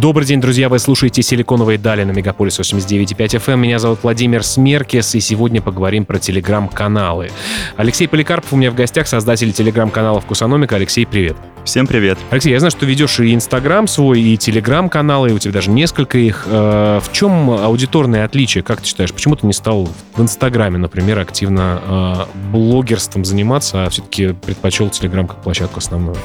[0.00, 0.68] Добрый день, друзья.
[0.68, 3.52] Вы слушаете «Силиконовые дали» на Мегаполис 89.5 FM.
[3.54, 3.60] Эм.
[3.60, 7.30] Меня зовут Владимир Смеркес, и сегодня поговорим про телеграм-каналы.
[7.78, 10.76] Алексей Поликарпов у меня в гостях, создатель телеграм-канала «Вкусономика».
[10.76, 11.34] Алексей, привет.
[11.64, 12.18] Всем привет.
[12.28, 15.70] Алексей, я знаю, что ты ведешь и Инстаграм свой, и Телеграм-каналы, и у тебя даже
[15.70, 16.44] несколько их.
[16.46, 19.14] Э, в чем аудиторное отличие, как ты считаешь?
[19.14, 25.26] Почему ты не стал в Инстаграме, например, активно э, блогерством заниматься, а все-таки предпочел Телеграм
[25.26, 26.18] как площадку основную?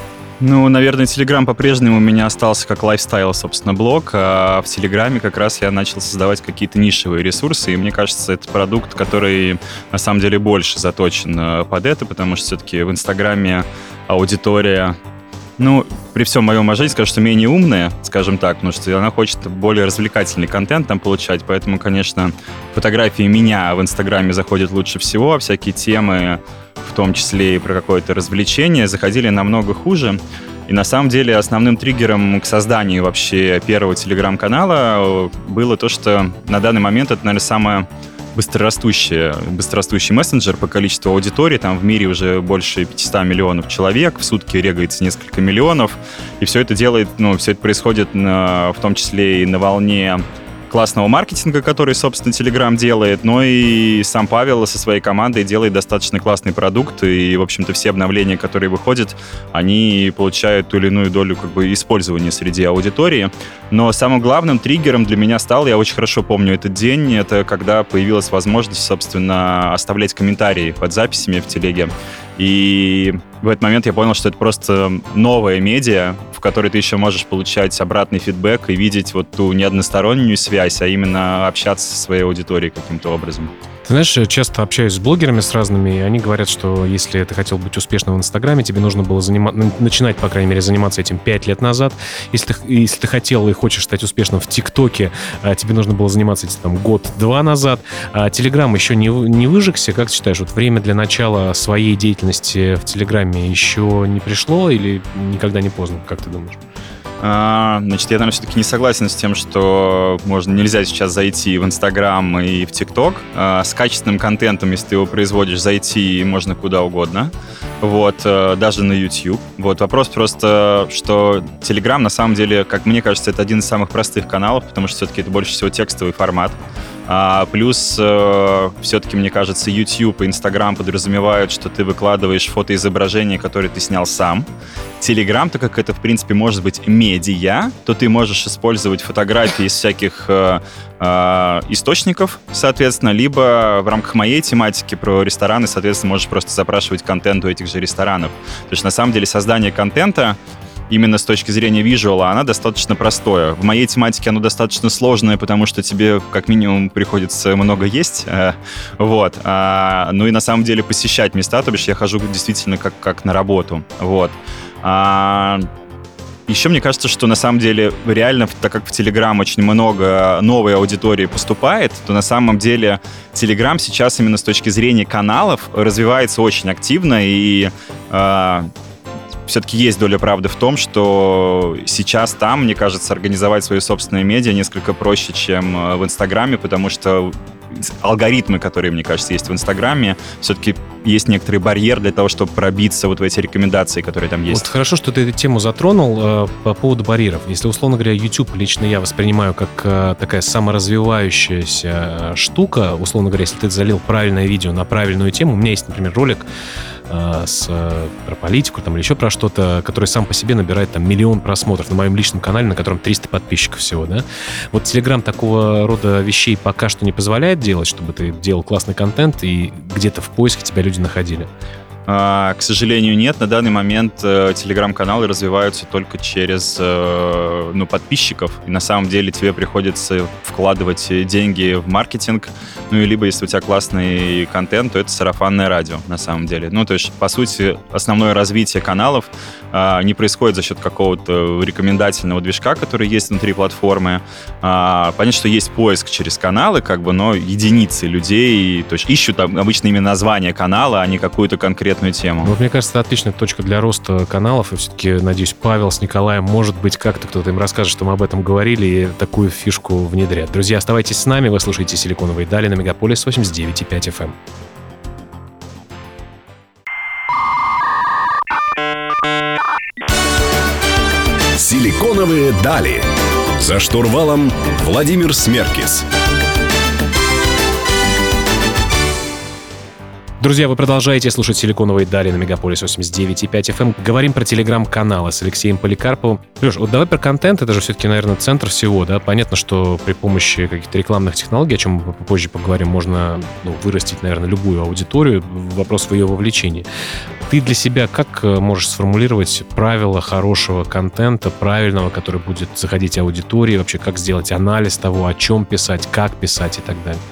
[0.44, 5.36] Ну, наверное, Телеграм по-прежнему у меня остался как лайфстайл, собственно, блог, а в Телеграме как
[5.36, 9.60] раз я начал создавать какие-то нишевые ресурсы, и мне кажется, это продукт, который
[9.92, 13.62] на самом деле больше заточен э, под это, потому что все-таки в Инстаграме
[14.08, 14.96] аудитория
[15.58, 19.46] ну, при всем моем уважении скажу, что менее умная, скажем так, потому что она хочет
[19.46, 22.32] более развлекательный контент там получать, поэтому, конечно,
[22.74, 26.40] фотографии меня в Инстаграме заходят лучше всего, а всякие темы
[26.92, 30.20] в том числе и про какое-то развлечение, заходили намного хуже.
[30.68, 36.60] И на самом деле основным триггером к созданию вообще первого телеграм-канала было то, что на
[36.60, 37.88] данный момент это, наверное, самое
[38.36, 41.56] быстрорастущий, быстрорастущий мессенджер по количеству аудитории.
[41.56, 45.96] Там в мире уже больше 500 миллионов человек, в сутки регается несколько миллионов.
[46.40, 50.20] И все это делает, ну, все это происходит на, в том числе и на волне
[50.72, 56.18] классного маркетинга, который, собственно, Telegram делает, но и сам Павел со своей командой делает достаточно
[56.18, 59.14] классный продукт, и, в общем-то, все обновления, которые выходят,
[59.52, 63.30] они получают ту или иную долю как бы использования среди аудитории.
[63.70, 67.84] Но самым главным триггером для меня стал, я очень хорошо помню этот день, это когда
[67.84, 71.90] появилась возможность, собственно, оставлять комментарии под записями в телеге.
[72.38, 76.96] И в этот момент я понял, что это просто новая медиа, в которой ты еще
[76.96, 81.96] можешь получать обратный фидбэк и видеть вот ту не одностороннюю связь, а именно общаться со
[81.96, 83.50] своей аудиторией каким-то образом.
[83.92, 87.76] Знаешь, часто общаюсь с блогерами с разными, и они говорят, что если ты хотел быть
[87.76, 91.60] успешным в Инстаграме, тебе нужно было занима- начинать, по крайней мере, заниматься этим 5 лет
[91.60, 91.92] назад.
[92.32, 95.12] Если ты, если ты хотел и хочешь стать успешным в ТикТоке,
[95.42, 97.80] а, тебе нужно было заниматься этим там, год-два назад.
[98.14, 99.92] А Телеграм еще не, не выжегся.
[99.92, 105.02] Как ты считаешь, вот время для начала своей деятельности в Телеграме еще не пришло или
[105.16, 106.00] никогда не поздно?
[106.08, 106.54] Как ты думаешь?
[107.24, 111.64] А, значит, я, наверное, все-таки не согласен с тем, что можно, нельзя сейчас зайти в
[111.64, 113.14] Инстаграм и в ТикТок.
[113.36, 117.30] А, с качественным контентом, если ты его производишь, зайти можно куда угодно.
[117.80, 119.40] Вот, э, даже на YouTube.
[119.58, 123.90] Вот, вопрос просто, что Telegram, на самом деле, как мне кажется, это один из самых
[123.90, 126.52] простых каналов, потому что все-таки это больше всего текстовый формат.
[127.08, 133.68] А, плюс, э, все-таки, мне кажется, YouTube и Instagram подразумевают, что ты выкладываешь фотоизображение, которое
[133.68, 134.46] ты снял сам.
[135.00, 139.72] Telegram, так как это, в принципе, может быть медиа, то ты можешь использовать фотографии из
[139.72, 140.60] всяких э,
[141.00, 147.44] э, источников, соответственно, либо в рамках моей тематики про рестораны, соответственно, можешь просто запрашивать контент
[147.44, 148.30] у этих же ресторанов.
[148.68, 150.36] То есть, на самом деле, создание контента
[150.92, 153.54] именно с точки зрения визуала, она достаточно простое.
[153.54, 158.24] В моей тематике оно достаточно сложное, потому что тебе как минимум приходится много есть.
[158.26, 158.52] Э,
[158.98, 159.38] вот.
[159.44, 163.24] А, ну и на самом деле посещать места, то бишь я хожу действительно как, как
[163.24, 163.82] на работу.
[164.00, 164.30] Вот.
[164.82, 165.60] А,
[166.46, 170.74] еще мне кажется, что на самом деле реально, так как в Telegram очень много новой
[170.74, 173.00] аудитории поступает, то на самом деле
[173.32, 177.70] Telegram сейчас именно с точки зрения каналов развивается очень активно и
[178.10, 178.62] э,
[179.46, 184.52] все-таки есть доля правды в том, что сейчас там, мне кажется, организовать свои собственные медиа
[184.52, 187.32] несколько проще, чем э, в Инстаграме, потому что
[188.02, 190.74] алгоритмы, которые, мне кажется, есть в Инстаграме, все-таки
[191.04, 194.62] есть некоторый барьер для того, чтобы пробиться вот в эти рекомендации, которые там есть.
[194.62, 197.42] Вот хорошо, что ты эту тему затронул э, по поводу барьеров.
[197.48, 203.42] Если, условно говоря, YouTube лично я воспринимаю как э, такая саморазвивающаяся э, штука, условно говоря,
[203.42, 206.46] если ты залил правильное видео на правильную тему, у меня есть, например, ролик,
[207.08, 210.92] э, с, э, про политику там, или еще про что-то, который сам по себе набирает
[210.92, 214.24] там миллион просмотров на моем личном канале, на котором 300 подписчиков всего, да.
[214.72, 219.42] Вот Telegram такого рода вещей пока что не позволяет делать, чтобы ты делал классный контент
[219.44, 221.46] и где-то в поиске тебя люди находили.
[222.06, 223.38] А, к сожалению, нет.
[223.38, 228.60] На данный момент э, телеграм-каналы развиваются только через э, ну, подписчиков.
[228.66, 232.48] И на самом деле тебе приходится вкладывать деньги в маркетинг.
[232.90, 236.70] Ну и либо, если у тебя классный контент, то это сарафанное радио на самом деле.
[236.70, 239.26] Ну, то есть, по сути, основное развитие каналов
[239.72, 244.20] а, не происходит за счет какого-то рекомендательного движка, который есть внутри платформы.
[244.60, 249.38] А, понятно, что есть поиск через каналы, как бы, но единицы людей, то есть ищут
[249.40, 252.44] обычно именно название канала, а не какую-то конкретную конкретную тему.
[252.44, 254.72] Ну, вот мне кажется, это отличная точка для роста каналов.
[254.72, 258.22] И все-таки, надеюсь, Павел с Николаем, может быть, как-то кто-то им расскажет, что мы об
[258.22, 260.50] этом говорили, и такую фишку внедрят.
[260.50, 264.24] Друзья, оставайтесь с нами, вы слушаете «Силиконовые дали» на Мегаполис 89.5 FM.
[264.24, 264.32] Эм.
[271.58, 273.02] «Силиконовые дали».
[273.60, 274.50] За штурвалом
[274.84, 276.04] Владимир Смеркис.
[280.42, 283.74] Друзья, вы продолжаете слушать «Силиконовые дали» на Мегаполис 89.5 FM.
[283.78, 283.94] Эм.
[284.04, 286.40] Говорим про телеграм-каналы с Алексеем Поликарповым.
[286.60, 289.20] Леш, вот давай про контент, это же все-таки, наверное, центр всего, да?
[289.20, 294.24] Понятно, что при помощи каких-то рекламных технологий, о чем мы попозже поговорим, можно ну, вырастить,
[294.24, 295.44] наверное, любую аудиторию.
[295.76, 296.84] Вопрос в ее вовлечении.
[297.52, 303.76] Ты для себя как э, можешь сформулировать правила хорошего контента, правильного, который будет заходить аудитории,
[303.76, 307.22] вообще как сделать анализ того, о чем писать, как писать и так далее?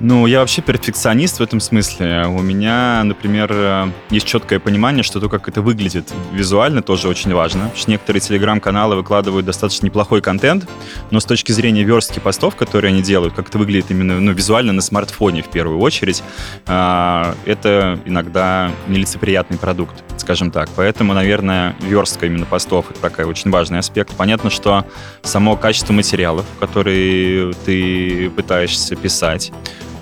[0.00, 2.24] Ну, я вообще перфекционист в этом смысле.
[2.26, 7.32] У меня, например, э, есть четкое понимание, что то, как это выглядит визуально, тоже очень
[7.32, 7.62] важно.
[7.64, 10.68] Потому что некоторые телеграм-каналы выкладывают достаточно неплохой контент,
[11.10, 14.72] но с точки зрения верстки постов, которые они делают, как это выглядит именно ну, визуально
[14.72, 16.22] на смартфоне в первую очередь,
[16.66, 20.68] а, это иногда нелицеприятный продукт, скажем так.
[20.74, 24.12] Поэтому, наверное, верстка именно постов— это такой очень важный аспект.
[24.16, 24.84] Понятно, что
[25.22, 29.52] само качество материалов, которые ты пытаешься писать,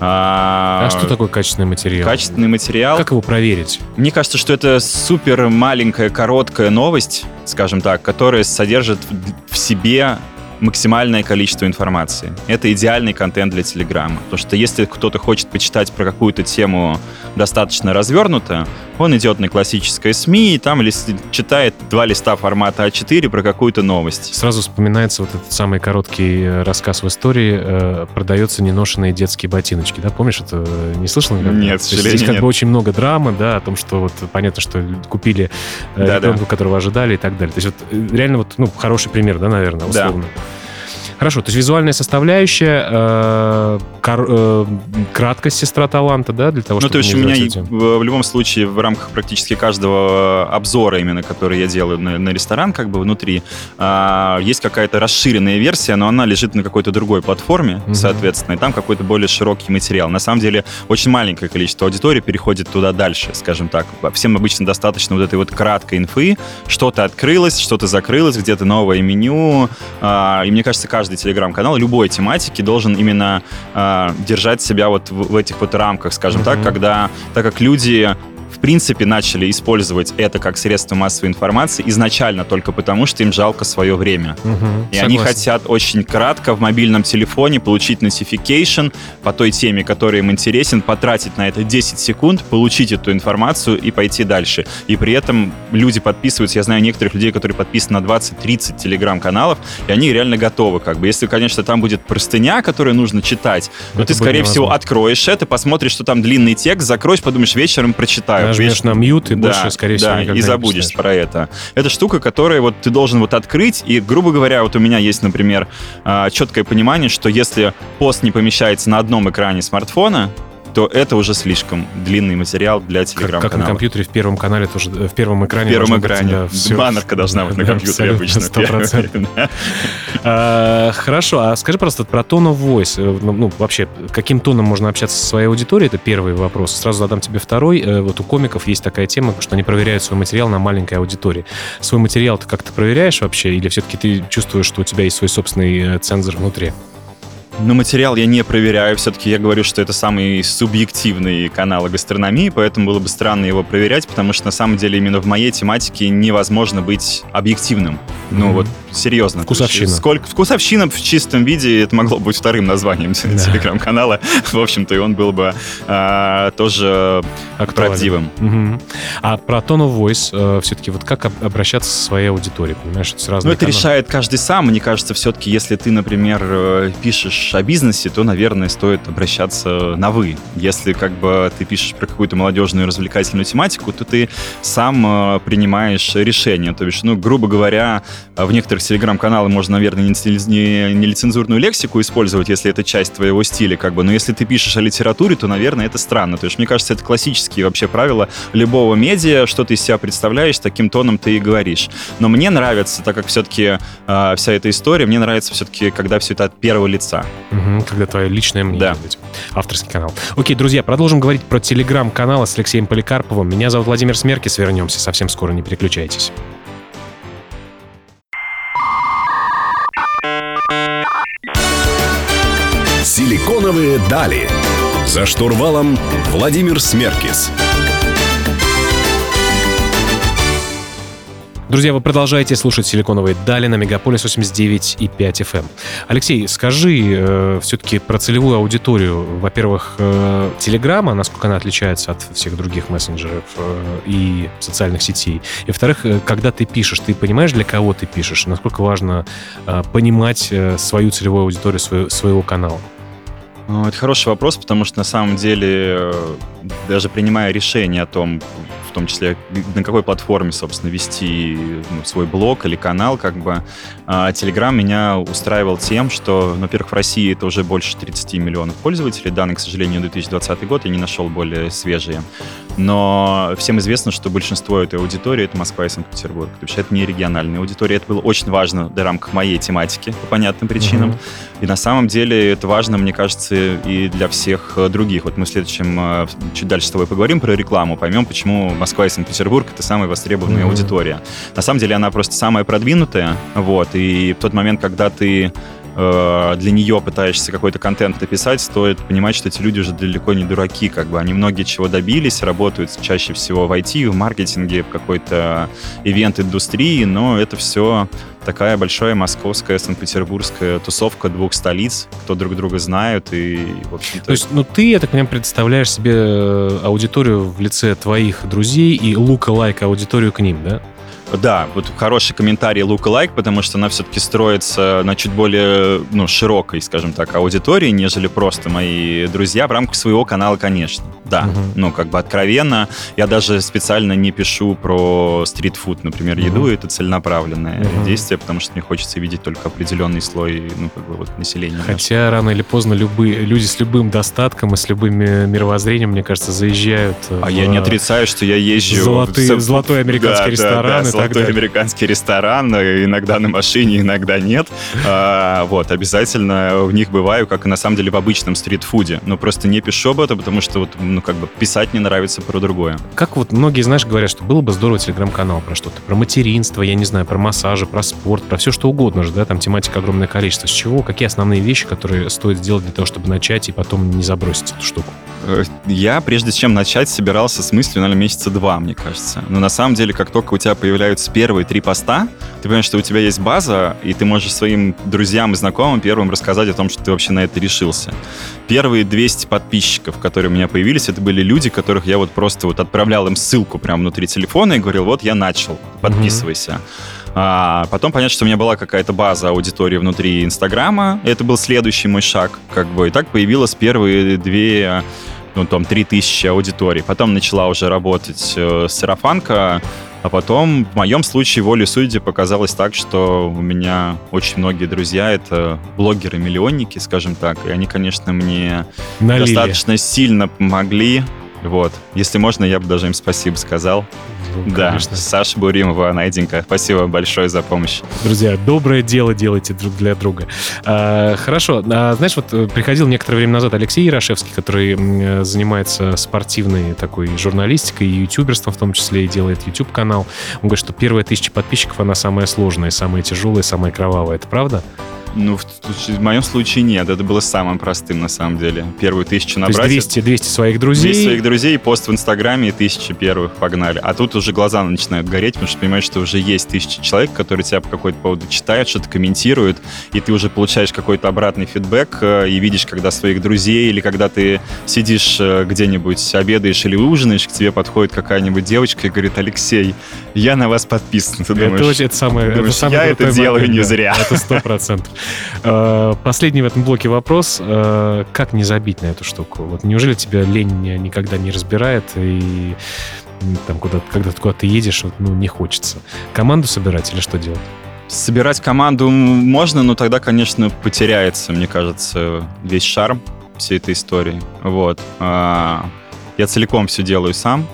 [0.05, 2.03] а, а что такое качественный материал?
[2.05, 2.97] Качественный материал.
[2.97, 3.79] Как его проверить?
[3.95, 8.99] Мне кажется, что это супер маленькая, короткая новость, скажем так, которая содержит
[9.49, 10.17] в себе
[10.59, 12.33] максимальное количество информации.
[12.47, 14.17] Это идеальный контент для Телеграма.
[14.17, 16.99] Потому что если кто-то хочет почитать про какую-то тему
[17.35, 18.67] достаточно развернуто,
[18.97, 20.81] он идет на классическое СМИ и там
[21.31, 24.35] читает два листа формата А4 про какую-то новость.
[24.35, 29.99] Сразу вспоминается вот этот самый короткий э, рассказ в истории э, «Продаются неношенные детские ботиночки».
[29.99, 30.65] Да, помнишь, это
[30.97, 31.59] не слышал никогда?
[31.59, 32.41] Нет, к сожалению, Здесь как нет.
[32.41, 35.49] бы очень много драмы, да, о том, что вот понятно, что купили
[35.95, 36.45] э, да, ребенка, да.
[36.45, 37.53] которого ожидали и так далее.
[37.53, 40.23] То есть вот э, реально вот, ну, хороший пример, да, наверное, условно.
[40.23, 40.41] Да.
[41.23, 44.65] Хорошо, то есть визуальная составляющая, э, кор, э,
[45.13, 46.89] краткость сестра таланта, да, для того, чтобы...
[46.89, 51.23] Ну, то есть у меня в, в любом случае в рамках практически каждого обзора именно,
[51.23, 53.41] который я делаю на, на ресторан, как бы внутри,
[53.77, 57.93] э, есть какая-то расширенная версия, но она лежит на какой-то другой платформе, угу.
[57.93, 60.09] соответственно, и там какой-то более широкий материал.
[60.09, 63.85] На самом деле очень маленькое количество аудитории переходит туда дальше, скажем так.
[64.13, 66.37] Всем обычно достаточно вот этой вот краткой инфы,
[66.67, 69.69] что-то открылось, что-то закрылось, где-то новое меню,
[70.01, 73.41] э, и мне кажется, каждый каждый телеграм-канал любой тематики должен именно
[73.73, 76.45] э, держать себя вот в, в этих вот рамках, скажем mm-hmm.
[76.45, 78.15] так, когда, так как люди
[78.63, 83.97] принципе начали использовать это как средство массовой информации изначально только потому, что им жалко свое
[83.97, 84.37] время.
[84.45, 85.05] Угу, и согласен.
[85.05, 90.81] они хотят очень кратко в мобильном телефоне получить notification по той теме, которая им интересен,
[90.81, 94.65] потратить на это 10 секунд, получить эту информацию и пойти дальше.
[94.87, 99.91] И при этом люди подписываются, я знаю некоторых людей, которые подписаны на 20-30 телеграм-каналов, и
[99.91, 100.79] они реально готовы.
[100.79, 101.07] Как бы.
[101.07, 105.91] Если, конечно, там будет простыня, которую нужно читать, то ты, скорее всего, откроешь это, посмотришь,
[105.91, 109.97] что там длинный текст, закроешь, подумаешь, вечером прочитаю нажмешь на мьют и да, больше, скорее
[109.97, 111.49] всего, да, и забудешь про это.
[111.75, 115.23] Это штука, которая вот ты должен вот открыть, и, грубо говоря, вот у меня есть,
[115.23, 115.67] например,
[116.03, 120.29] а, четкое понимание, что если пост не помещается на одном экране смартфона,
[120.73, 123.41] то это уже слишком длинный материал для телеграм-канала.
[123.41, 125.69] Как, как на компьютере в первом канале тоже, э, в первом экране.
[125.69, 126.43] В первом экране.
[126.43, 128.41] Быть, да, Баннерка должна быть на компьютере обычно.
[128.41, 129.23] Сто процентов.
[130.25, 132.95] А, хорошо, а скажи просто про tone of voice.
[132.97, 135.87] Э, ну, ну, вообще, каким тоном можно общаться со своей аудиторией?
[135.87, 136.73] Это первый вопрос.
[136.73, 137.81] Сразу задам тебе второй.
[137.81, 141.45] Э, вот у комиков есть такая тема, что они проверяют свой материал на маленькой аудитории.
[141.81, 143.53] Свой материал ты как-то проверяешь вообще?
[143.53, 146.71] Или все-таки ты чувствуешь, что у тебя есть свой собственный цензор внутри?
[147.59, 148.97] Ну, материал я не проверяю.
[148.97, 154.07] Все-таки я говорю, что это самый субъективный канал гастрономии, поэтому было бы странно его проверять,
[154.07, 157.99] потому что на самом деле именно в моей тематике невозможно быть объективным.
[158.31, 158.53] Ну, mm-hmm.
[158.53, 159.43] вот серьезно.
[159.43, 159.87] Вкусовщина.
[159.87, 160.27] Сколько...
[160.27, 163.37] Вкусовщина в чистом виде, это могло быть вторым названием да.
[163.37, 164.19] телеграм-канала.
[164.51, 165.53] В общем-то, и он был бы
[165.87, 167.23] а, тоже
[167.57, 167.73] Актуален.
[167.73, 168.29] правдивым.
[168.39, 168.81] Угу.
[169.21, 172.77] А про tone of voice э, все-таки вот как обращаться со своей аудиторией?
[172.81, 173.47] Понимаешь, это сразу.
[173.47, 173.77] Ну, это каналы.
[173.77, 174.67] решает каждый сам.
[174.67, 180.11] Мне кажется, все-таки, если ты, например, э, пишешь о бизнесе, то, наверное, стоит обращаться на
[180.11, 180.37] «вы».
[180.55, 184.29] Если как бы ты пишешь про какую-то молодежную развлекательную тематику, то ты
[184.61, 186.73] сам э, принимаешь решение.
[186.73, 188.03] То есть, ну, грубо говоря,
[188.35, 193.77] в некоторых телеграм-каналы можно, наверное, не, не лицензурную лексику использовать, если это часть твоего стиля,
[193.77, 194.03] как бы.
[194.03, 196.37] Но если ты пишешь о литературе, то, наверное, это странно.
[196.37, 200.59] То есть, мне кажется, это классические вообще правила любого медиа, что ты из себя представляешь,
[200.59, 201.89] таким тоном ты и говоришь.
[202.19, 206.33] Но мне нравится, так как все-таки э, вся эта история, мне нравится все-таки, когда все
[206.33, 207.25] это от первого лица.
[207.51, 208.79] Угу, когда твое личное мнение.
[208.79, 208.95] Да.
[209.01, 209.17] Быть.
[209.53, 210.13] Авторский канал.
[210.35, 213.49] Окей, друзья, продолжим говорить про телеграм-каналы с Алексеем Поликарповым.
[213.49, 214.57] Меня зовут Владимир Смеркис.
[214.57, 216.31] Вернемся совсем скоро, не переключайтесь.
[223.23, 224.49] Силиконовые дали.
[225.07, 225.97] За штурвалом
[226.31, 227.49] Владимир Смеркис.
[231.69, 235.59] Друзья, вы продолжаете слушать «Силиконовые дали» на Мегаполис 89 и 5 FM.
[235.59, 235.65] Эм.
[236.09, 239.39] Алексей, скажи э, все-таки про целевую аудиторию.
[239.39, 245.41] Во-первых, э, Телеграма, насколько она отличается от всех других мессенджеров э, и социальных сетей.
[245.65, 248.47] И, во-вторых, э, когда ты пишешь, ты понимаешь, для кого ты пишешь?
[248.47, 249.25] Насколько важно
[249.65, 252.81] э, понимать э, свою целевую аудиторию свою, своего канала?
[253.67, 256.35] Ну, это хороший вопрос, потому что на самом деле, э,
[256.87, 258.41] даже принимая решение о том,
[258.93, 259.37] том числе
[259.75, 261.57] на какой платформе, собственно, вести
[261.89, 263.63] ну, свой блог или канал, как бы,
[264.05, 268.75] а Telegram меня устраивал тем, что, ну, во-первых, в России это уже больше 30 миллионов
[268.75, 272.21] пользователей, данные, к сожалению, 2020 год, я не нашел более свежие.
[272.77, 276.49] Но всем известно, что большинство этой аудитории— это Москва и Санкт-Петербург.
[276.59, 277.97] То есть это не региональная аудитория.
[277.97, 281.11] Это было очень важно в рамках моей тематики по понятным причинам.
[281.11, 281.63] Mm-hmm.
[281.63, 285.25] И на самом деле это важно, мне кажется, и для всех других.
[285.25, 289.05] Вот мы в следующем, э, чуть дальше с тобой поговорим про рекламу, поймем, почему Москва
[289.05, 290.67] и Санкт-Петербург— это самая востребованная mm-hmm.
[290.67, 291.21] аудитория.
[291.55, 295.53] На самом деле она просто самая продвинутая, вот, и в тот момент, когда ты
[295.95, 300.43] э, для нее пытаешься какой-то контент написать, стоит понимать, что эти люди уже далеко не
[300.43, 304.89] дураки, как бы они многие чего добились, работают чаще всего в IT, в маркетинге, в
[304.89, 305.69] какой-то
[306.03, 308.07] ивент-индустрии, но это все
[308.45, 314.25] такая большая московская, санкт-петербургская тусовка двух столиц, кто друг друга знает и, в общем-то...
[314.25, 318.95] То есть, ну, ты, я так понимаю, представляешь себе э, аудиторию в лице твоих друзей
[318.95, 320.81] и лука-лайк аудиторию к ним, да?
[321.41, 326.27] Да, вот хороший комментарий Лука Лайк, потому что она все-таки строится на чуть более ну,
[326.27, 331.05] широкой, скажем так, аудитории, нежели просто мои друзья в рамках своего канала, конечно.
[331.25, 331.59] Да, угу.
[331.75, 332.87] ну как бы откровенно.
[333.17, 336.45] Я даже специально не пишу про стритфуд, например, угу.
[336.45, 338.05] еду, это целенаправленное угу.
[338.05, 341.79] действие, потому что мне хочется видеть только определенный слой ну, как бы, вот, населения.
[341.85, 346.51] Хотя рано или поздно любые, люди с любым достатком и с любым мировоззрением, мне кажется,
[346.51, 347.49] заезжают А в...
[347.49, 349.03] я не отрицаю, что я езжу...
[349.03, 349.61] Золотые, в...
[349.61, 354.67] Золотой американский да, ресторан да, да, золотой американский ресторан, иногда на машине, иногда нет.
[355.05, 359.21] А, вот, обязательно в них бываю, как и на самом деле в обычном стритфуде.
[359.25, 362.41] Но просто не пишу об этом, потому что вот, ну, как бы писать не нравится
[362.41, 362.97] про другое.
[363.15, 366.95] Как вот многие, знаешь, говорят, что было бы здорово телеграм-канал про что-то, про материнство, я
[366.95, 370.27] не знаю, про массажи, про спорт, про все что угодно же, да, там тематика огромное
[370.27, 370.67] количество.
[370.67, 374.23] С чего, какие основные вещи, которые стоит сделать для того, чтобы начать и потом не
[374.23, 375.11] забросить эту штуку?
[375.45, 379.43] Э, я, прежде чем начать, собирался с мыслью, наверное, месяца два, мне кажется.
[379.49, 382.27] Но на самом деле, как только у тебя появляются первые три поста,
[382.61, 386.29] ты понимаешь, что у тебя есть база, и ты можешь своим друзьям и знакомым первым
[386.31, 388.13] рассказать о том, что ты вообще на это решился.
[388.67, 392.79] Первые 200 подписчиков, которые у меня появились, это были люди, которых я вот просто вот
[392.79, 396.79] отправлял им ссылку прямо внутри телефона и говорил, вот я начал, подписывайся.
[397.35, 401.19] А потом понять, что у меня была какая-то база аудитории внутри Инстаграма.
[401.23, 403.07] Это был следующий мой шаг, как бы.
[403.07, 405.03] И так появилось первые две
[405.55, 407.03] ну, там, 3000 аудиторий.
[407.03, 409.81] Потом начала уже работать э, сарафанка,
[410.23, 415.31] а потом, в моем случае, волей судьи показалось так, что у меня очень многие друзья—
[415.33, 418.85] это блогеры-миллионники, скажем так, и они, конечно, мне
[419.19, 419.45] Налили.
[419.45, 421.23] достаточно сильно помогли.
[421.63, 421.91] Вот.
[422.13, 424.05] Если можно, я бы даже им спасибо сказал.
[424.55, 425.15] Ну, да, конечно.
[425.15, 428.01] Саша Буримова, Найденька, спасибо большое за помощь.
[428.23, 430.47] Друзья, доброе дело делайте друг для друга.
[430.85, 436.15] А, хорошо, а, знаешь, вот э, приходил некоторое время назад Алексей Ярошевский, который э, занимается
[436.17, 440.27] спортивной такой журналистикой и ютуберством в том числе, и делает YouTube-канал.
[440.61, 444.35] Он говорит, что первая тысяча подписчиков, она самая сложная, самая тяжелая, самая кровавая.
[444.35, 444.83] Это правда?
[445.35, 447.09] Ну, в, в моем случае нет.
[447.09, 448.85] Это было самым простым, на самом деле.
[448.99, 449.77] Первую тысячу набрать.
[449.77, 451.11] То есть 200, 200 своих друзей?
[451.11, 453.99] 200 своих друзей, пост в Инстаграме и тысячи первых погнали.
[454.01, 457.63] А тут уже глаза начинают гореть, потому что понимаешь, что уже есть тысячи человек, которые
[457.63, 459.77] тебя по какой-то поводу читают, что-то комментируют,
[460.11, 464.29] и ты уже получаешь какой-то обратный фидбэк э, и видишь, когда своих друзей или когда
[464.29, 469.95] ты сидишь э, где-нибудь, обедаешь или ужинаешь, к тебе подходит какая-нибудь девочка и говорит, Алексей,
[470.35, 471.45] я на вас подписан.
[471.45, 474.15] Ты думаешь, это, это самое, думаешь, это самое я это делаю не зря.
[474.19, 475.11] Это сто процентов.
[475.63, 477.57] Э, последний в этом блоке вопрос.
[477.59, 479.63] Э, как не забить на эту штуку?
[479.63, 482.75] Вот неужели тебя лень никогда не разбирает и
[483.67, 485.97] там куда когда ты куда-то едешь, ну, не хочется.
[486.33, 487.59] Команду собирать или что делать?
[488.07, 493.21] Собирать команду можно, но тогда, конечно, потеряется, мне кажется, весь шарм
[493.57, 494.41] всей этой истории.
[494.61, 494.99] Вот.
[495.19, 495.85] А,
[496.37, 497.65] я целиком все делаю сам,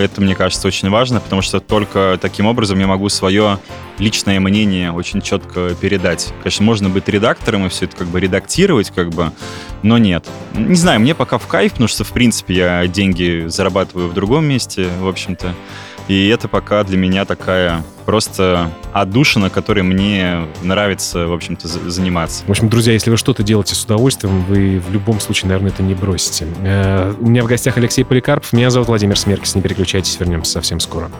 [0.00, 3.58] это, мне кажется, очень важно, потому что только таким образом я могу свое
[3.98, 6.32] личное мнение очень четко передать.
[6.42, 9.32] Конечно, можно быть редактором и все это как бы редактировать, как бы,
[9.82, 10.26] но нет.
[10.54, 14.44] Не знаю, мне пока в кайф, потому что, в принципе, я деньги зарабатываю в другом
[14.46, 15.54] месте, в общем-то.
[16.10, 22.42] И это пока для меня такая просто отдушина, которой мне нравится, в общем-то, заниматься.
[22.48, 25.84] В общем, друзья, если вы что-то делаете с удовольствием, вы в любом случае, наверное, это
[25.84, 26.48] не бросите.
[26.64, 28.52] Э, у меня в гостях Алексей Поликарпов.
[28.52, 29.54] Меня зовут Владимир Смеркис.
[29.54, 31.12] Не переключайтесь, вернемся совсем скоро.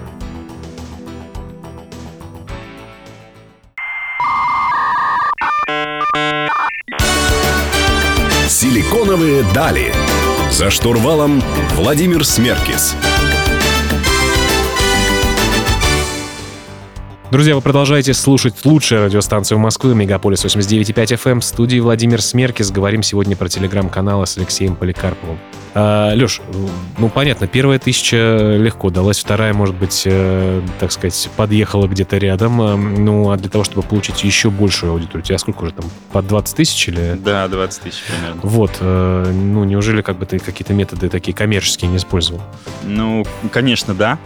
[8.48, 9.94] Силиконовые дали.
[10.50, 11.40] За штурвалом
[11.76, 12.96] Владимир Смеркис.
[12.96, 13.29] Смеркис.
[17.30, 21.38] Друзья, вы продолжаете слушать лучшую радиостанцию Москвы, Мегаполис 89.5 FM.
[21.38, 22.72] В студии Владимир Смеркис.
[22.72, 25.38] Говорим сегодня про телеграм-каналы с Алексеем Поликарповым.
[25.72, 26.40] А, Леш,
[26.98, 32.60] ну понятно, первая тысяча легко далась, вторая, может быть, э, так сказать, подъехала где-то рядом.
[32.60, 35.84] Э, ну, а для того, чтобы получить еще большую аудиторию, у тебя сколько уже там,
[36.10, 37.16] под 20 тысяч или...
[37.16, 38.40] Да, 20 тысяч примерно.
[38.42, 42.42] Вот, э, ну, неужели как бы ты какие-то методы такие коммерческие не использовал?
[42.82, 44.18] Ну, конечно, да.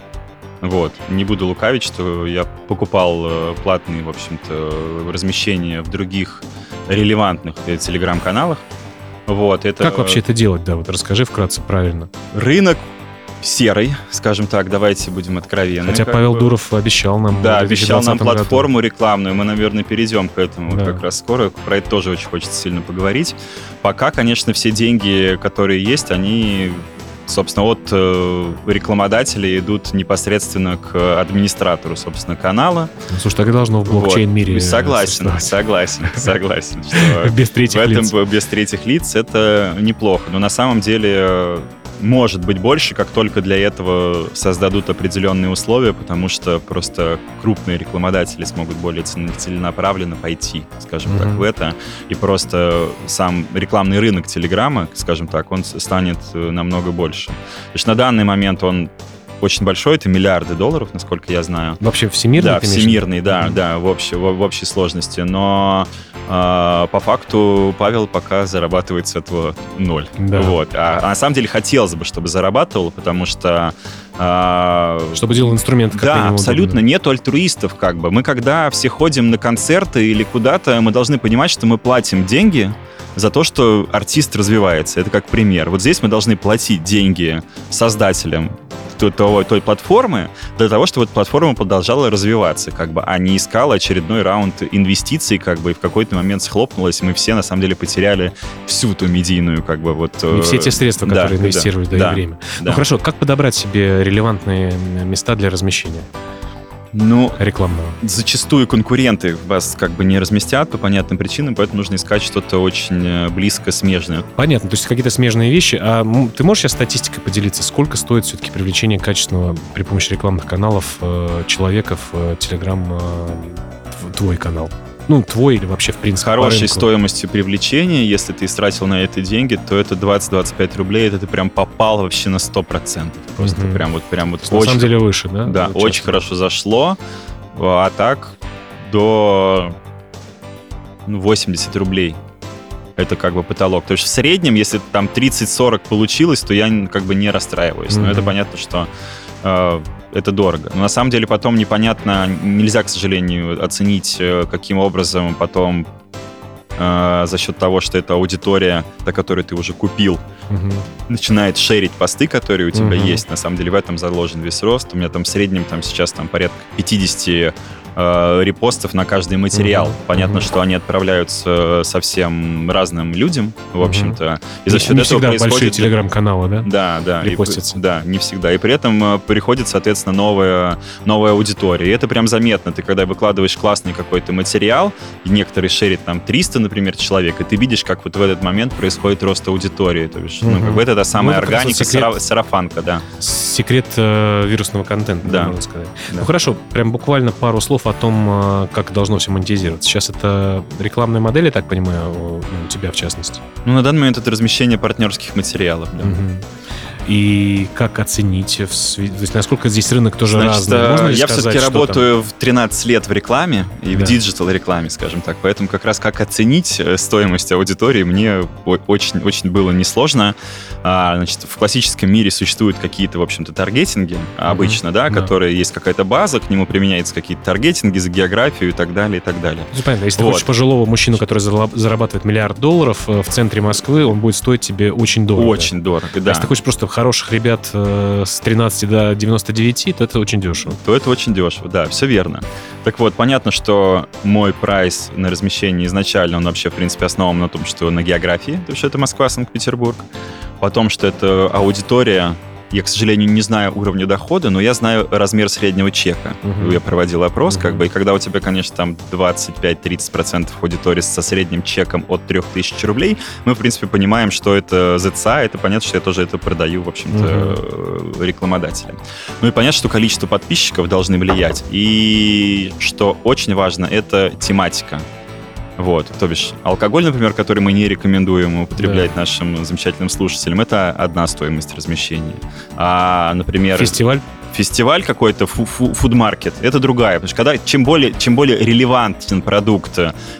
[0.69, 0.91] Вот.
[1.09, 6.41] Не буду лукавить, что я покупал э, платные, в общем-то, размещения в других
[6.87, 8.57] релевантных э, телеграм-каналах.
[9.27, 9.83] Вот, это...
[9.83, 10.75] Как вообще это делать, да?
[10.75, 12.09] Вот расскажи вкратце правильно.
[12.35, 12.77] Рынок
[13.41, 15.91] серый, скажем так, давайте будем откровенны.
[15.91, 16.39] Хотя Павел бы.
[16.39, 17.41] Дуров обещал нам...
[17.41, 18.87] Да, обещал нам платформу году.
[18.87, 20.85] рекламную, мы, наверное, перейдем к этому да.
[20.85, 21.49] как раз скоро.
[21.49, 23.35] Про это тоже очень хочется сильно поговорить.
[23.81, 26.71] Пока, конечно, все деньги, которые есть, они
[27.27, 32.89] собственно, от э, рекламодателей идут непосредственно к администратору, собственно, канала.
[33.09, 34.63] Ну, слушай, так и должно в блокчейн-мире вот.
[34.63, 36.83] Согласен, согласен, согласен.
[37.35, 38.13] Без третьих лиц.
[38.13, 40.23] Без третьих лиц это неплохо.
[40.31, 41.59] Но на самом деле
[42.01, 48.43] может быть больше, как только для этого создадут определенные условия, потому что просто крупные рекламодатели
[48.43, 51.19] смогут более целенаправленно пойти, скажем mm-hmm.
[51.19, 51.75] так, в это.
[52.09, 57.27] И просто сам рекламный рынок Телеграма, скажем так, он станет э, намного больше.
[57.27, 57.33] То
[57.73, 58.89] есть на данный момент он
[59.41, 61.77] очень большой, это миллиарды долларов, насколько я знаю.
[61.79, 62.51] Вообще всемирный?
[62.51, 65.21] Да, всемирный, да, да, в общей, в, в общей сложности.
[65.21, 65.87] Но
[66.27, 70.07] э, по факту Павел пока зарабатывает с этого ноль.
[70.17, 70.41] Да.
[70.41, 70.69] Вот.
[70.73, 73.73] А, а на самом деле хотелось бы, чтобы зарабатывал, потому что
[74.17, 76.75] а, чтобы делал инструмент как Да, абсолютно.
[76.75, 76.79] Удобно.
[76.85, 78.11] Нет альтруистов, как бы.
[78.11, 82.73] Мы когда все ходим на концерты или куда-то, мы должны понимать, что мы платим деньги
[83.15, 84.99] за то, что артист развивается.
[84.99, 85.69] Это как пример.
[85.69, 88.51] Вот здесь мы должны платить деньги создателям
[88.97, 93.75] той, той, платформы для того, чтобы эта платформа продолжала развиваться, как бы, а не искала
[93.75, 97.61] очередной раунд инвестиций, как бы, и в какой-то момент схлопнулась, и мы все, на самом
[97.61, 98.33] деле, потеряли
[98.65, 100.23] всю ту медийную, как бы, вот...
[100.23, 102.39] И все те средства, которые да, инвестировали, да, да, и время.
[102.59, 102.65] Да.
[102.69, 106.01] Ну, хорошо, как подобрать себе релевантные места для размещения?
[106.97, 107.89] Ну, рекламного.
[108.03, 113.05] Зачастую конкуренты вас как бы не разместят по понятным причинам, поэтому нужно искать что-то очень
[113.05, 114.23] э, близко смежное.
[114.37, 115.77] Понятно, то есть какие-то смежные вещи.
[115.81, 116.05] А
[116.37, 121.43] ты можешь сейчас статистикой поделиться, сколько стоит все-таки привлечение качественного при помощи рекламных каналов э,
[121.47, 123.29] человека в э, Telegram
[124.15, 124.69] твой канал?
[125.07, 129.55] Ну, твой или вообще, в принципе, Хорошей стоимостью привлечения, если ты истратил на это деньги,
[129.55, 133.11] то это 20-25 рублей, это ты прям попал вообще на 100%.
[133.37, 133.73] Просто угу.
[133.73, 134.55] прям вот, прям вот очень...
[134.55, 135.45] На самом деле выше, да?
[135.45, 136.97] Да, вот очень хорошо зашло,
[137.57, 138.29] а так
[138.91, 139.75] до
[141.07, 142.15] 80 ну, рублей.
[142.95, 143.85] Это как бы потолок.
[143.85, 147.91] То есть в среднем, если там 30-40 получилось, то я как бы не расстраиваюсь.
[147.91, 148.05] Mm-hmm.
[148.05, 148.87] Но это понятно, что
[149.43, 149.81] э,
[150.15, 150.71] это дорого.
[150.73, 155.85] Но на самом деле потом непонятно, нельзя, к сожалению, оценить, э, каким образом потом
[156.79, 160.13] э, за счет того, что это аудитория, до которой ты уже купил,
[160.49, 160.71] угу.
[161.09, 163.05] начинает шерить посты, которые у тебя угу.
[163.05, 163.29] есть.
[163.29, 164.87] На самом деле в этом заложен весь рост.
[164.93, 167.53] У меня там в среднем там сейчас там порядка 50
[167.95, 169.87] э, репостов на каждый материал.
[169.87, 170.07] Mm-hmm.
[170.07, 170.47] Понятно, mm-hmm.
[170.47, 174.25] что они отправляются совсем разным людям, в общем-то.
[174.25, 174.41] Mm-hmm.
[174.65, 175.53] И за счет не этого всегда происходит...
[175.53, 176.63] большие телеграм-каналы, да?
[176.65, 177.23] Да, да.
[177.23, 177.77] Репостятся.
[177.77, 178.53] И, да, не всегда.
[178.53, 181.87] И при этом э, приходит, соответственно, новая, новая аудитория.
[181.87, 182.71] И это прям заметно.
[182.71, 187.55] Ты когда выкладываешь классный какой-то материал, и некоторые шерит там 300, например, человек, и ты
[187.55, 190.07] видишь, как вот в этот момент происходит рост аудитории.
[190.07, 190.59] То есть, mm-hmm.
[190.59, 193.01] ну, как бы это, это самая ну, органика, секрет, сарафанка, да.
[193.19, 195.43] Секрет э, вирусного контента, да.
[195.45, 195.87] можно сказать.
[196.11, 196.19] Да.
[196.19, 199.89] Ну хорошо, прям буквально пару слов о том, э, как должно все монетизироваться.
[199.89, 203.41] Сейчас это рекламная модель, я так понимаю, у тебя в частности?
[203.65, 205.89] Ну, на данный момент это размещение партнерских материалов.
[205.93, 206.03] Да.
[206.03, 206.19] Угу
[207.07, 210.77] и как оценить, в, то есть насколько здесь рынок тоже Значит, разный.
[210.77, 212.29] Э, Можно я все-таки работаю там?
[212.29, 214.05] в 13 лет в рекламе и да.
[214.05, 219.19] в диджитал рекламе, скажем так, поэтому как раз как оценить э, стоимость аудитории мне очень,
[219.21, 220.35] очень было несложно.
[220.83, 224.91] А, значит, в классическом мире существуют какие-то, в общем-то, таргетинги обычно, mm-hmm.
[224.91, 228.93] да, да, которые есть какая-то база, к нему применяются какие-то таргетинги за географию и так
[228.93, 229.63] далее, и так далее.
[229.75, 230.29] Ну, понятно, если вот.
[230.29, 234.61] ты хочешь пожилого мужчину, который зарабатывает миллиард долларов э, в центре Москвы, он будет стоить
[234.61, 235.45] тебе очень дорого.
[235.47, 236.21] Очень дорого, да.
[236.21, 240.39] А если ты хочешь просто хороших ребят э, с 13 до 99, то это очень
[240.39, 240.73] дешево.
[240.85, 242.39] То это очень дешево, да, все верно.
[242.85, 247.49] Так вот, понятно, что мой прайс на размещение изначально, он вообще, в принципе, основан на
[247.49, 249.97] том, что на географии, то есть это Москва, Санкт-Петербург.
[250.61, 252.33] Потом, что это аудитория
[252.71, 256.35] я, к сожалению, не знаю уровня дохода, но я знаю размер среднего чека.
[256.43, 256.71] Мгм.
[256.71, 257.79] Я проводил опрос, как Мгм.
[257.79, 263.17] бы, и когда у тебя, конечно, там 25-30% аудитории со средним чеком от 3000 рублей,
[263.45, 266.89] мы, в принципе, понимаем, что это ЗЦА, это понятно, что я тоже это продаю, в
[266.89, 268.97] общем-то, э, рекламодателям.
[269.41, 271.63] Ну и понятно, что количество подписчиков должны влиять.
[271.71, 274.99] И что очень важно, это тематика.
[275.77, 281.27] Вот, то бишь алкоголь, например, который мы не рекомендуем употреблять нашим замечательным слушателям, это одна
[281.27, 282.33] стоимость размещения.
[282.77, 284.21] А, например, Фестиваль.
[284.53, 287.15] фестиваль какой-то, фу- фу- фудмаркет, это другая.
[287.15, 289.99] Потому что когда, чем, более, чем более релевантен продукт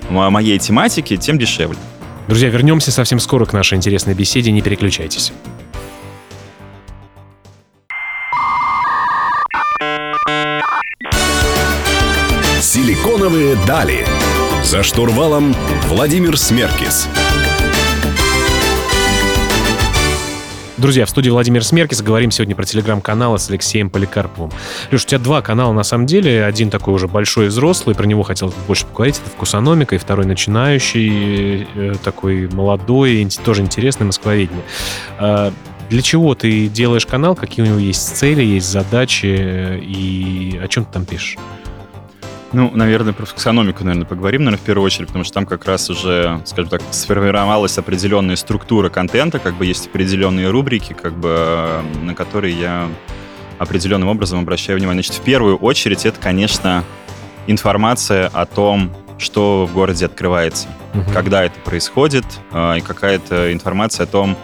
[0.10, 1.78] мо- моей тематики, тем дешевле.
[2.30, 5.34] Друзья, вернемся совсем скоро к нашей интересной беседе, не переключайтесь.
[12.62, 14.06] Силиконовые дали.
[14.66, 15.56] За штурвалом
[15.88, 17.08] Владимир Смеркис.
[20.78, 22.02] Друзья, в студии Владимир Смеркис.
[22.02, 24.52] Говорим сегодня про телеграм-каналы с Алексеем Поликарповым.
[24.92, 26.44] Леш, у тебя два канала на самом деле.
[26.44, 29.20] Один такой уже большой и взрослый, про него хотел больше поговорить.
[29.22, 34.64] Это «Вкусономика», и второй начинающий, э, такой молодой, тоже интересный, «Москвоведение».
[35.20, 35.54] А,
[35.90, 37.36] Для чего ты делаешь канал?
[37.36, 39.28] Какие у него есть цели, есть задачи?
[39.40, 41.38] э, И о чем ты там пишешь?
[42.56, 45.90] Ну, наверное, про функциономику, наверное, поговорим, наверное, в первую очередь, потому что там как раз
[45.90, 52.16] уже, скажем так, сформировалась определенная структура контента, как бы есть определенные рубрики, как бы, на
[52.16, 52.88] которые я
[53.58, 55.04] определенным образом обращаю внимание.
[55.04, 56.86] Значит, в первую очередь это, конечно,
[57.46, 61.12] информация о том, что в городе открывается, Мгм.
[61.12, 64.38] когда это происходит, э, и какая-то информация о том,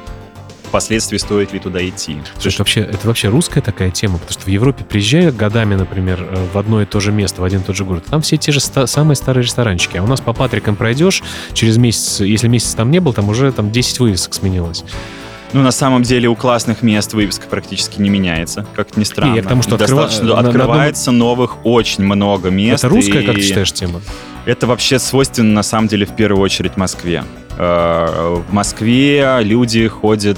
[0.71, 2.17] впоследствии стоит ли туда идти.
[2.39, 6.25] Слушай, это вообще, это вообще русская такая тема, потому что в Европе приезжая годами, например,
[6.29, 8.37] э, в одно и то же место, в один и тот же город, там все
[8.37, 9.97] те же ста- самые старые ресторанчики.
[9.97, 13.51] А у нас по Патрикам пройдешь, через месяц, если месяц там не был, там уже
[13.51, 14.85] там 10 вывесок сменилось.
[15.53, 19.31] Ну, на самом деле, у классных мест вывеска практически не меняется, как ни странно.
[19.31, 22.85] Не, я к тому, что Достаточно, открыва- на- на открывается новых очень много мест.
[22.85, 23.99] это русская, как и ты считаешь, тема?
[24.45, 27.25] Это вообще свойственно, на самом деле, в первую очередь Москве.
[27.57, 30.37] Э, В Москве люди ходят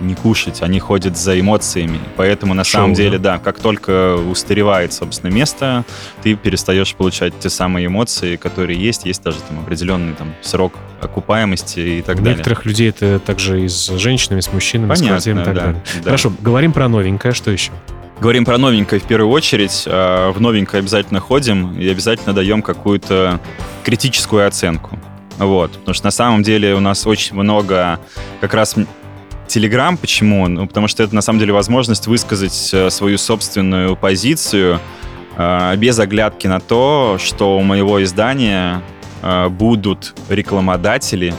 [0.00, 1.98] не кушать, они ходят за эмоциями.
[2.16, 3.34] Поэтому, на Шоу, самом деле, да?
[3.34, 5.84] да, как только устаревает, собственно, место,
[6.22, 9.04] ты перестаешь получать те самые эмоции, которые есть.
[9.06, 12.34] Есть даже там определенный там срок окупаемости и так У далее.
[12.34, 15.60] некоторых людей это также и с женщинами, с мужчинами, с Понятно, квартирами и так да,
[15.66, 15.82] далее.
[15.96, 16.02] да.
[16.04, 17.72] Хорошо, говорим про новенькое, что еще?
[18.20, 19.84] Говорим про новенькое в первую очередь.
[19.86, 23.40] А, В новенькое обязательно ходим и обязательно даем какую-то
[23.84, 24.98] критическую оценку.
[25.38, 25.70] Вот.
[25.70, 28.00] Потому что на самом деле у нас очень много
[28.40, 28.74] как раз
[29.48, 29.96] Телеграм.
[29.96, 30.46] Почему?
[30.46, 34.78] Ну, потому что это на самом деле возможность высказать э, свою собственную позицию
[35.36, 38.82] э, без оглядки на то, что у моего издания
[39.22, 41.34] э, будут рекламодатели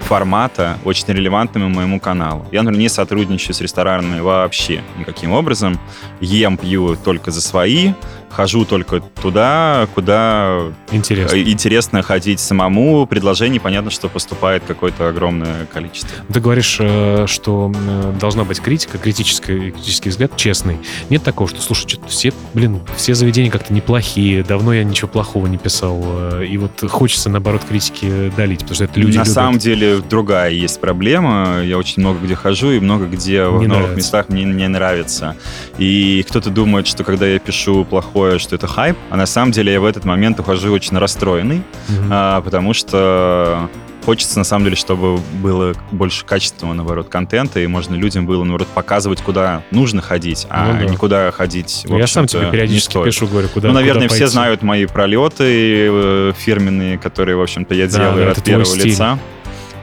[0.00, 2.44] формата, очень релевантными моему каналу.
[2.50, 5.78] Я, например, не сотрудничаю с ресторанами вообще никаким образом.
[6.20, 7.92] Ем, пью только за свои,
[8.32, 10.58] хожу только туда, куда
[10.90, 11.36] Интересно.
[11.36, 13.06] э, интересно ходить самому.
[13.06, 16.10] Предложений, понятно, что поступает какое-то огромное количество.
[16.32, 20.78] Ты говоришь, э, что э, должна быть критика, критический, критический взгляд, честный.
[21.10, 25.46] Нет такого, что, слушай, что-то все, блин, все заведения как-то неплохие, давно я ничего плохого
[25.46, 26.02] не писал,
[26.42, 29.32] и вот хочется, наоборот, критики долить, потому что это люди На любят.
[29.34, 31.60] самом деле другая есть проблема.
[31.64, 33.96] Я очень много где хожу, и много где в Не новых нравится.
[33.96, 35.36] местах мне не нравится.
[35.78, 39.72] И кто-то думает, что когда я пишу плохое, что это хайп, а на самом деле
[39.72, 42.08] я в этот момент ухожу очень расстроенный, Мгм.
[42.10, 43.68] а, потому что
[44.04, 48.66] хочется, на самом деле, чтобы было больше качественного, наоборот, контента, и можно людям было, наоборот,
[48.74, 50.92] показывать, куда нужно ходить, а Ну да.
[50.92, 54.14] никуда ходить, в Ну, я сам тебе не периодически пишу, говорю, куда ну, наверное, куда
[54.14, 54.32] все пойти.
[54.32, 55.44] знают мои пролеты
[55.88, 59.18] э, фирменные, которые, в общем-то, я делаю да, от первого лица.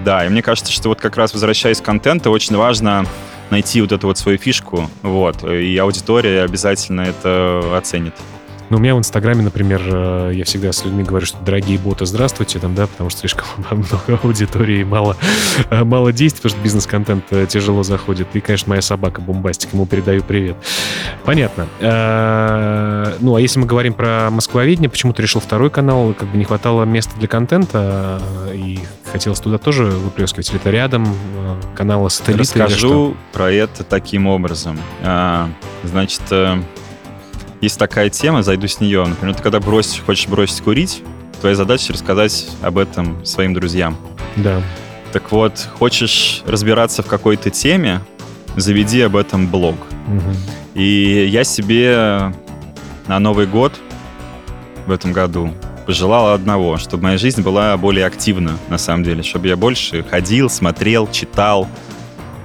[0.02, 3.06] Да, и мне кажется, что вот как раз возвращаясь к контенту, очень важно
[3.50, 8.14] найти вот эту вот свою фишку, вот, и аудитория обязательно это оценит.
[8.70, 12.06] Ну, у меня в Инстаграме, например, э, я всегда с людьми говорю, что дорогие боты,
[12.06, 15.18] здравствуйте, там, да, потому что слишком много аудитории мало,
[15.72, 18.28] э, мало действий, потому что бизнес-контент э, тяжело заходит.
[18.34, 20.56] И, конечно, моя собака Бомбастик, ему передаю привет.
[21.26, 21.68] Понятно.
[21.80, 26.14] Ну, а если мы говорим про Москвоведение, почему ты решил второй канал?
[26.18, 28.22] Как бы не хватало места для контента,
[28.54, 28.80] и
[29.12, 30.50] хотелось туда тоже выплескивать?
[30.50, 31.08] Или это рядом
[31.76, 32.42] канала сателлита?
[32.42, 34.80] Расскажу про это таким образом.
[35.84, 36.22] Значит,
[37.62, 39.06] есть такая тема, зайду с нее.
[39.06, 41.04] Например, ты когда бросишь, хочешь бросить курить,
[41.42, 43.98] твоя задача рассказать об этом своим друзьям.
[44.36, 44.62] Да.
[45.12, 48.02] Так вот, хочешь разбираться в какой-то теме,
[48.56, 49.76] заведи об этом блог.
[50.08, 50.36] Мгм.
[50.76, 52.34] И я себе
[53.08, 53.74] на Новый год
[54.86, 55.54] в этом году
[55.86, 60.50] пожелал одного, чтобы моя жизнь была более активна, на самом деле, чтобы я больше ходил,
[60.50, 61.68] смотрел, читал,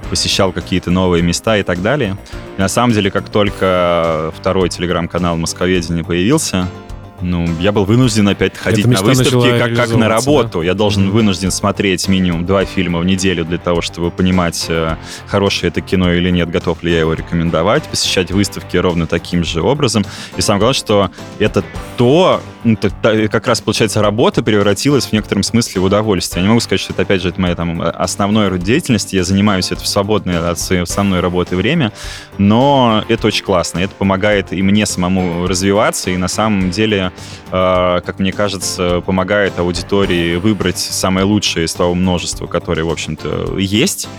[0.09, 2.17] посещал какие-то новые места и так далее.
[2.57, 6.67] И на самом деле, как только второй телеграм-канал «Московедение» появился,
[7.21, 10.59] ну, я был вынужден опять ходить на выставки как, как на работу.
[10.59, 10.65] Да?
[10.65, 11.11] Я должен mm-hmm.
[11.11, 16.11] вынужден смотреть минимум два фильма в неделю для того, чтобы понимать, э, хорошее это кино
[16.13, 20.05] или нет, готов ли я его рекомендовать, посещать выставки ровно таким же образом.
[20.37, 21.63] И самое главное, что это
[21.97, 22.77] то, ну,
[23.29, 26.41] как раз, получается, работа превратилась в некотором смысле в удовольствие.
[26.41, 29.15] Я не могу сказать, что это, опять же, это моя там основной род деятельности.
[29.15, 31.93] Я занимаюсь это в свободное от своей основной работы время,
[32.39, 33.79] но это очень классно.
[33.79, 37.11] Это помогает и мне самому развиваться, и на самом деле,
[37.51, 43.59] э, как мне кажется, помогает аудитории выбрать самое лучшее из того множества, которое, в общем-то,
[43.59, 44.09] есть.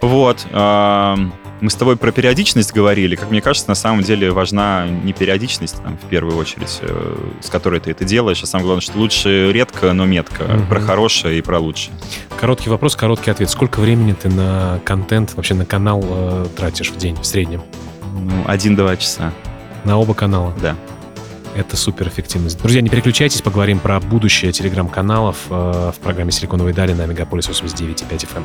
[0.00, 0.46] Вот.
[0.52, 1.16] Э,
[1.60, 3.16] мы с тобой про периодичность говорили.
[3.16, 7.48] Как мне кажется, на самом деле важна не периодичность, там, в первую очередь, э, с
[7.48, 10.42] которой ты это делаешь, а самое главное, что лучше редко, но метко.
[10.42, 10.66] Угу.
[10.68, 11.94] Про хорошее и про лучшее.
[12.38, 13.48] Короткий вопрос, короткий ответ.
[13.48, 17.62] Сколько времени ты на контент, вообще на канал э, тратишь в день в среднем?
[18.12, 19.32] Ну, один-два часа.
[19.84, 20.54] На оба канала?
[20.60, 20.76] Да.
[21.54, 22.60] Это супер эффективность.
[22.60, 28.10] Друзья, не переключайтесь, поговорим про будущее телеграм-каналов э, в программе «Силиконовые дали» на Мегаполис 89.5
[28.10, 28.44] FM.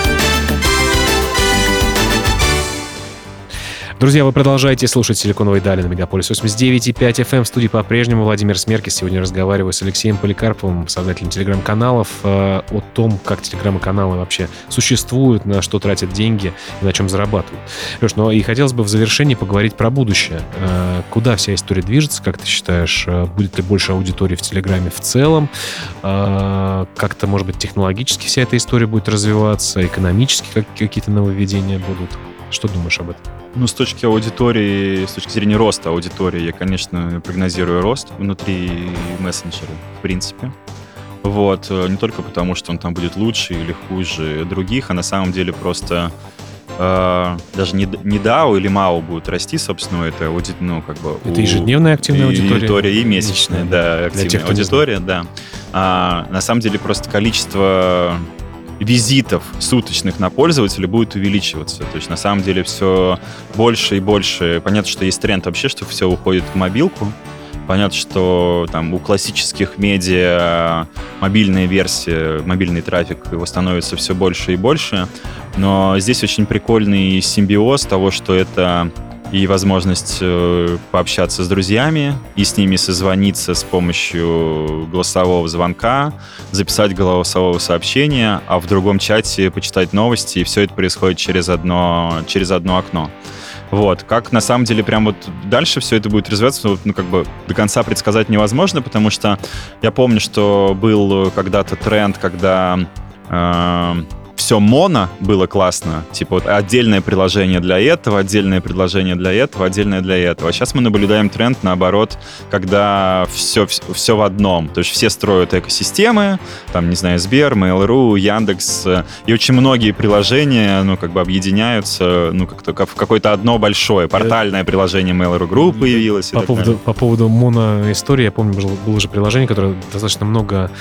[4.01, 7.37] Друзья, вы продолжаете слушать «Силиконовые дали» на Мегаполис 89.5 FM.
[7.37, 7.43] Эм.
[7.43, 8.95] В студии по-прежнему Владимир Смеркис.
[8.95, 15.61] Сегодня разговариваю с Алексеем Поликарповым, создателем телеграм-каналов, э, о том, как телеграм-каналы вообще существуют, на
[15.61, 17.61] что тратят деньги и на чем зарабатывают.
[18.01, 20.41] Леш, ну и хотелось бы в завершении поговорить про будущее.
[20.57, 23.03] Э, куда вся история движется, как ты считаешь?
[23.05, 25.47] Э, будет ли больше аудитории в Телеграме в целом?
[26.01, 32.09] Как-то, может быть, технологически вся эта история будет развиваться, экономически какие-то нововведения будут?
[32.49, 33.40] Что думаешь об этом?
[33.53, 39.71] Ну, с точки аудитории, с точки зрения роста аудитории, я, конечно, прогнозирую рост внутри мессенджера,
[39.97, 40.51] в принципе.
[41.23, 45.03] Вот, э, не только потому, что он там будет лучше или хуже других, а на
[45.03, 46.11] самом деле просто
[46.79, 51.17] э, даже не, не DAO или MAO будут расти, собственно, это аудит, ну, как бы...
[51.23, 52.53] Это ежедневная активная аудитория?
[52.53, 55.25] Аудитория и месячная, да, активная тех, аудитория, да.
[55.73, 58.17] А, на самом деле просто количество
[58.81, 61.79] визитов суточных на пользователя будет увеличиваться.
[61.79, 63.19] То есть на самом деле все
[63.55, 64.61] больше и больше.
[64.63, 67.11] Понятно, что есть тренд вообще, что все уходит в мобилку.
[67.67, 70.87] Понятно, что там у классических медиа
[71.21, 75.07] мобильная версия, мобильный трафик его становится все больше и больше.
[75.57, 78.91] Но здесь очень прикольный симбиоз того, что это
[79.31, 86.13] и возможность э, пообщаться с друзьями и с ними созвониться с помощью голосового звонка,
[86.51, 92.21] записать голосового сообщения, а в другом чате почитать новости, и все это происходит через одно,
[92.27, 93.09] через одно окно.
[93.71, 94.03] Вот.
[94.03, 95.15] Как на самом деле прям вот
[95.45, 99.39] дальше все это будет развиваться, ну, как бы до конца предсказать невозможно, потому что
[99.81, 102.77] я помню, что был когда-то тренд, когда
[103.29, 104.03] э,
[104.41, 106.03] все моно было классно.
[106.11, 110.49] Типа вот отдельное приложение для этого, отдельное предложение для этого, отдельное для этого.
[110.49, 112.17] А сейчас мы наблюдаем тренд, наоборот,
[112.49, 114.67] когда все, все в одном.
[114.67, 116.39] То есть все строят экосистемы,
[116.73, 122.31] там, не знаю, Сбер, Mail.ru, Яндекс, э, и очень многие приложения, ну, как бы объединяются,
[122.33, 124.07] ну, как-то как в какое-то одно большое.
[124.07, 126.31] Портальное приложение Mail.ru Group появилось.
[126.31, 130.71] По поводу, по поводу моно-истории, я помню, было, было же приложение, которое достаточно много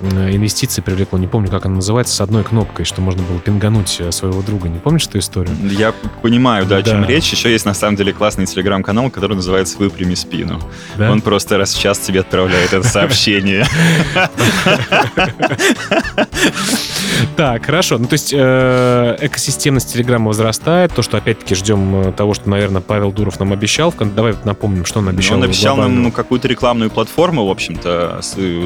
[0.00, 4.12] инвестиций привлекло, не помню, как оно называется, с одной кнопкой, что можно было пингануть э,
[4.12, 4.68] своего друга.
[4.68, 5.56] Не помнишь эту историю?
[5.64, 5.92] Я
[6.22, 7.32] понимаю, да, о чем речь.
[7.32, 10.60] Еще есть, на самом деле, классный телеграм-канал, который называется «Выпрями спину».
[10.96, 11.10] Да?
[11.10, 13.66] Он просто раз в час тебе отправляет это сообщение.
[17.36, 17.98] Так, хорошо.
[17.98, 20.94] Ну, то есть э, экосистемность Телеграма возрастает.
[20.94, 23.92] То, что опять-таки ждем э, того, что, наверное, Павел Дуров нам обещал.
[23.98, 25.38] Давай напомним, что он обещал.
[25.38, 28.20] Он обещал нам какую-то рекламную платформу, в общем-то,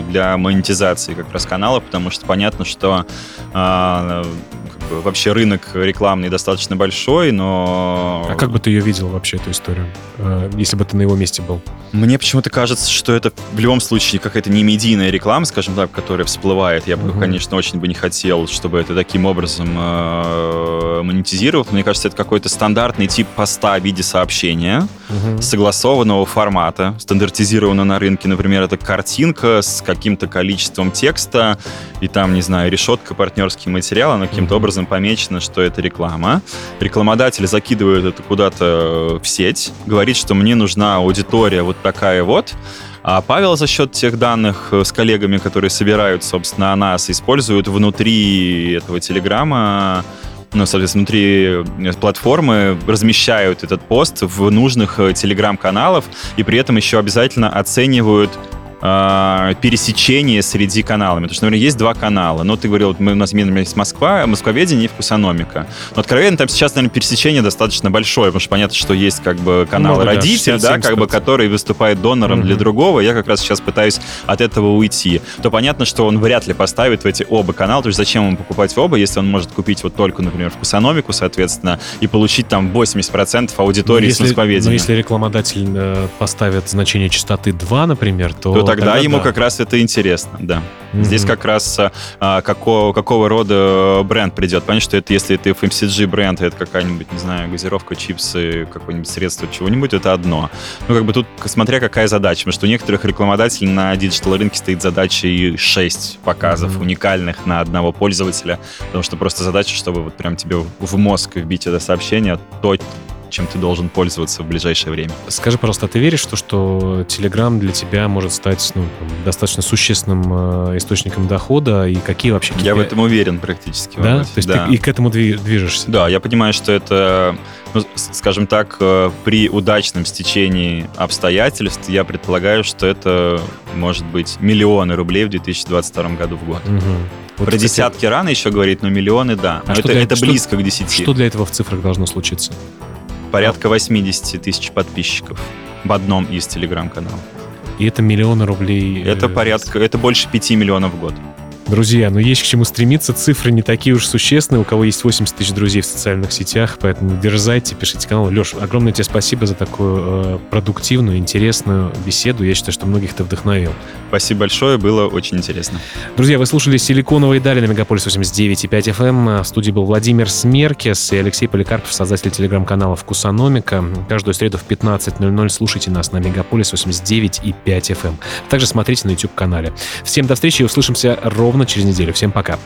[0.08, 3.06] для монетизации как раз канала, потому что понятно, что
[3.52, 4.24] а,
[4.90, 8.26] вообще рынок рекламный достаточно большой, но...
[8.28, 9.86] А как бы ты ее видел вообще, эту историю,
[10.18, 11.60] э, если бы ты на его месте был?
[11.94, 16.26] Мне почему-то кажется, что это в любом случае какая-то не медийная реклама, скажем так, которая
[16.26, 16.88] всплывает.
[16.88, 17.20] Я бы, угу.
[17.20, 21.64] конечно, очень бы не хотел, чтобы это таким образом э, монетизировал.
[21.70, 25.40] Мне кажется, это какой-то стандартный тип поста в виде сообщения, угу.
[25.40, 28.26] согласованного формата, стандартизированного на рынке.
[28.26, 31.58] Например, это картинка с каким-то количеством текста,
[32.00, 34.62] и там, не знаю, решетка, партнерский материал, она каким-то угу.
[34.62, 36.42] образом образом помечено, что это реклама.
[36.80, 42.54] Рекламодатель закидывает это куда-то в сеть, говорит, что мне нужна аудитория вот такая вот.
[43.04, 48.72] А Павел за счет тех данных с коллегами, которые собирают, собственно, о нас, используют внутри
[48.72, 50.04] этого телеграмма
[50.56, 56.04] ну, соответственно, внутри платформы размещают этот пост в нужных телеграм-каналов
[56.36, 58.30] и при этом еще обязательно оценивают
[58.84, 61.24] э, пересечение среди каналами.
[61.24, 62.42] Потому что, например, есть два канала.
[62.42, 65.66] Ну, ты говорил, мы, у нас именно есть Москва, Москвоведение и Вкусономика.
[65.96, 69.66] Но, откровенно, там сейчас, наверное, пересечение достаточно большое, потому что понятно, что есть как бы
[69.70, 72.44] канал ну, родитель, да, как бы, который выступает донором mm-hmm.
[72.44, 73.00] для другого.
[73.00, 75.22] Я как раз сейчас пытаюсь от этого уйти.
[75.42, 77.82] То понятно, что он вряд ли поставит в эти оба канала.
[77.82, 81.80] То есть зачем ему покупать оба, если он может купить вот только, например, Вкусономику, соответственно,
[82.00, 84.66] и получить там 80% аудитории ну, если, с Москвоведения.
[84.66, 88.52] Но если рекламодатель э, поставит значение частоты 2, например, то...
[88.52, 89.22] то тогда, тогда ему да.
[89.22, 90.62] как раз это интересно, да.
[90.92, 91.02] Mm-hmm.
[91.02, 91.78] Здесь как раз
[92.20, 94.64] а, какого, какого рода бренд придет.
[94.64, 99.48] Понятно, что это если это FMCG бренд, это какая-нибудь, не знаю, газировка, чипсы, какое-нибудь средство,
[99.50, 100.50] чего-нибудь, это одно.
[100.88, 104.58] Ну, как бы тут, смотря какая задача, потому что у некоторых рекламодателей на digital рынке
[104.58, 106.82] стоит задача и 6 показов mm-hmm.
[106.82, 111.66] уникальных на одного пользователя, потому что просто задача, чтобы вот прям тебе в мозг вбить
[111.66, 112.76] это сообщение, то,
[113.34, 115.10] чем ты должен пользоваться в ближайшее время.
[115.26, 118.86] Скажи, пожалуйста, а ты веришь в то, что Telegram для тебя может стать ну,
[119.24, 121.88] достаточно существенным э, источником дохода?
[121.88, 122.54] И какие вообще...
[122.60, 123.96] Я в этом уверен практически.
[123.96, 124.22] Да?
[124.22, 124.66] То есть да.
[124.66, 125.90] ты и к этому движешься?
[125.90, 127.36] Да, я понимаю, что это,
[127.74, 133.40] ну, скажем так, э, при удачном стечении обстоятельств я предполагаю, что это
[133.74, 136.62] может быть миллионы рублей в 2022 году в год.
[136.64, 136.80] Угу.
[137.36, 139.60] Вот, Про кстати, десятки рано еще говорить, но миллионы, да.
[139.66, 141.02] А но это, для, это близко что, к десяти.
[141.02, 142.52] Что для этого в цифрах должно случиться?
[143.34, 145.40] Порядка 80 тысяч подписчиков
[145.82, 147.18] в одном из телеграм-каналов.
[147.80, 149.02] И это миллионы рублей?
[149.02, 151.14] Это порядка, это больше 5 миллионов в год.
[151.66, 155.34] Друзья, ну есть к чему стремиться, цифры не такие уж существенные, у кого есть 80
[155.34, 158.30] тысяч друзей в социальных сетях, поэтому дерзайте, пишите канал.
[158.30, 162.44] Леш, огромное тебе спасибо за такую э, продуктивную, интересную беседу.
[162.44, 163.72] Я считаю, что многих ты вдохновил.
[164.08, 165.80] Спасибо большое, было очень интересно.
[166.16, 169.42] Друзья, вы слушали «Силиконовые дали» на Мегаполис 89.5 FM.
[169.42, 173.84] В студии был Владимир Смеркес и Алексей Поликарпов, создатель телеграм-канала «Вкусономика».
[174.08, 178.14] Каждую среду в 15.00 слушайте нас на Мегаполис 89.5 FM.
[178.48, 179.72] Также смотрите на YouTube-канале.
[180.04, 182.12] Всем до встречи и услышимся ровно ровно через неделю.
[182.12, 182.58] Всем пока.